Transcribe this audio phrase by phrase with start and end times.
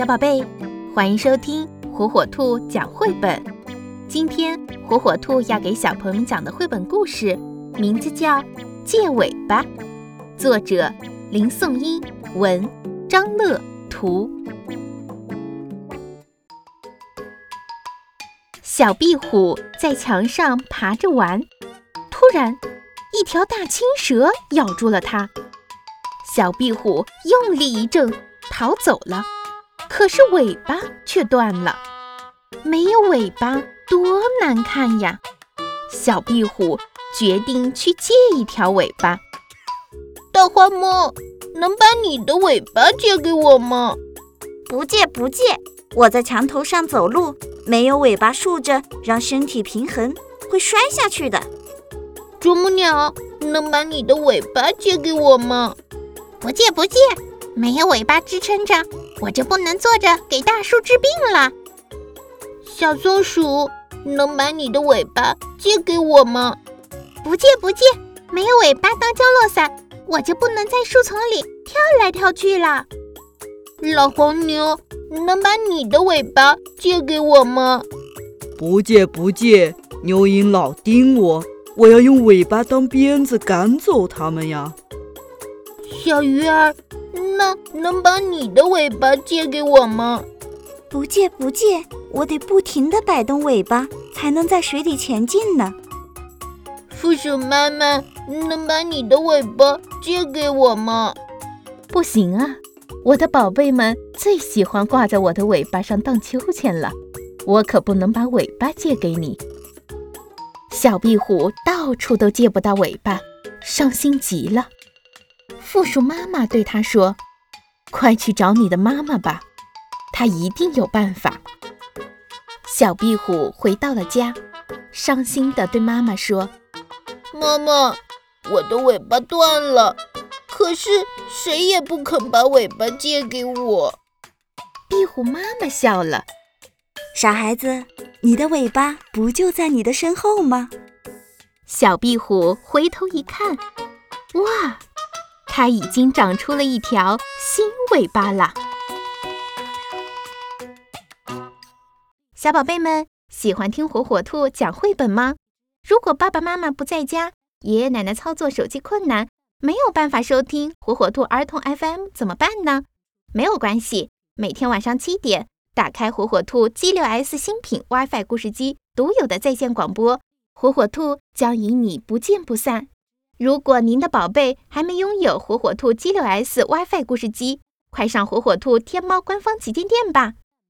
[0.00, 0.42] 小宝贝，
[0.94, 3.44] 欢迎收听火火兔讲绘本。
[4.08, 7.36] 今天火火兔要给小朋友们讲的绘本故事，
[7.74, 8.38] 名字叫
[8.82, 9.62] 《借尾巴》，
[10.38, 10.90] 作者
[11.30, 12.02] 林颂英，
[12.34, 12.66] 文
[13.10, 13.60] 张乐，
[13.90, 14.30] 图。
[18.62, 21.42] 小壁虎在墙上爬着玩，
[22.10, 22.56] 突然，
[23.20, 25.28] 一条大青蛇咬住了它。
[26.34, 28.10] 小壁虎用力一挣，
[28.50, 29.22] 逃走了。
[30.00, 31.76] 可是尾巴却断了，
[32.62, 35.20] 没有尾巴多难看呀！
[35.92, 36.78] 小壁虎
[37.18, 39.18] 决定去借一条尾巴。
[40.32, 41.12] 大花猫，
[41.54, 43.94] 能把你的尾巴借给我吗？
[44.70, 45.42] 不借不借，
[45.94, 47.36] 我在墙头上走路，
[47.66, 50.14] 没有尾巴竖着，让身体平衡，
[50.50, 51.42] 会摔下去的。
[52.40, 55.76] 啄木鸟，能把你的尾巴借给我吗？
[56.38, 56.98] 不借不借，
[57.54, 58.74] 没有尾巴支撑着。
[59.20, 61.52] 我就不能坐着给大树治病了。
[62.64, 63.68] 小松鼠，
[64.04, 66.56] 能把你的尾巴借给我吗？
[67.22, 67.84] 不借不借，
[68.30, 72.86] 没有尾巴当降落伞，我就不能在树丛里跳来跳去了。
[73.94, 74.78] 老黄牛，
[75.10, 77.82] 能把你的尾巴借给我吗？
[78.56, 81.44] 不借不借，牛蝇老叮我，
[81.76, 84.72] 我要用尾巴当鞭子赶走它们呀。
[86.02, 86.74] 小鱼儿。
[87.12, 90.22] 那能把你的尾巴借给我吗？
[90.88, 95.72] 不借不借，我得不停地摆动尾巴，才能在水里前进呢。
[96.90, 101.14] 负鼠妈妈，能把你的尾巴借给我吗？
[101.88, 102.56] 不行啊，
[103.04, 106.90] 我的宝贝们最喜欢挂在我的尾巴上荡秋千了，
[107.46, 109.38] 我可不能把尾巴借给你。
[110.72, 113.20] 小壁虎到处都借不到尾巴，
[113.60, 114.66] 伤心极了。
[115.60, 117.16] 负鼠妈妈对他说
[117.90, 119.40] ：“快去找你的妈妈吧，
[120.12, 121.40] 她一定有办法。”
[122.66, 124.34] 小壁虎回到了家，
[124.90, 126.48] 伤心地对妈妈说
[127.32, 127.94] ：“妈妈，
[128.50, 129.94] 我的尾巴断了，
[130.48, 130.88] 可是
[131.28, 133.98] 谁也不肯把尾巴借给我。”
[134.88, 136.24] 壁虎妈妈笑了
[137.14, 137.84] ：“傻孩子，
[138.22, 140.68] 你的尾巴不就在你的身后吗？”
[141.66, 143.56] 小壁虎回头一看，
[144.34, 144.78] 哇！
[145.60, 148.54] 它已经长出了一条新尾巴了。
[152.34, 155.34] 小宝贝们喜欢听火火兔讲绘本吗？
[155.86, 159.28] 如果爸爸妈妈不在家，爷爷奶奶操作手机困难，
[159.60, 162.84] 没有办法收听火火兔儿童 FM 怎么办呢？
[163.34, 170.18] 没有关系，每天晚上七点，打开火火兔 G 六 S 新品 WiFi 故事机独有的在线广播，
[170.54, 172.88] 火火兔将与你不见不散。
[173.40, 180.34] 如果您的宝贝还没拥有火火兔 G 六 S WiFi 故事机，快上火火兔天猫官方旗舰店吧！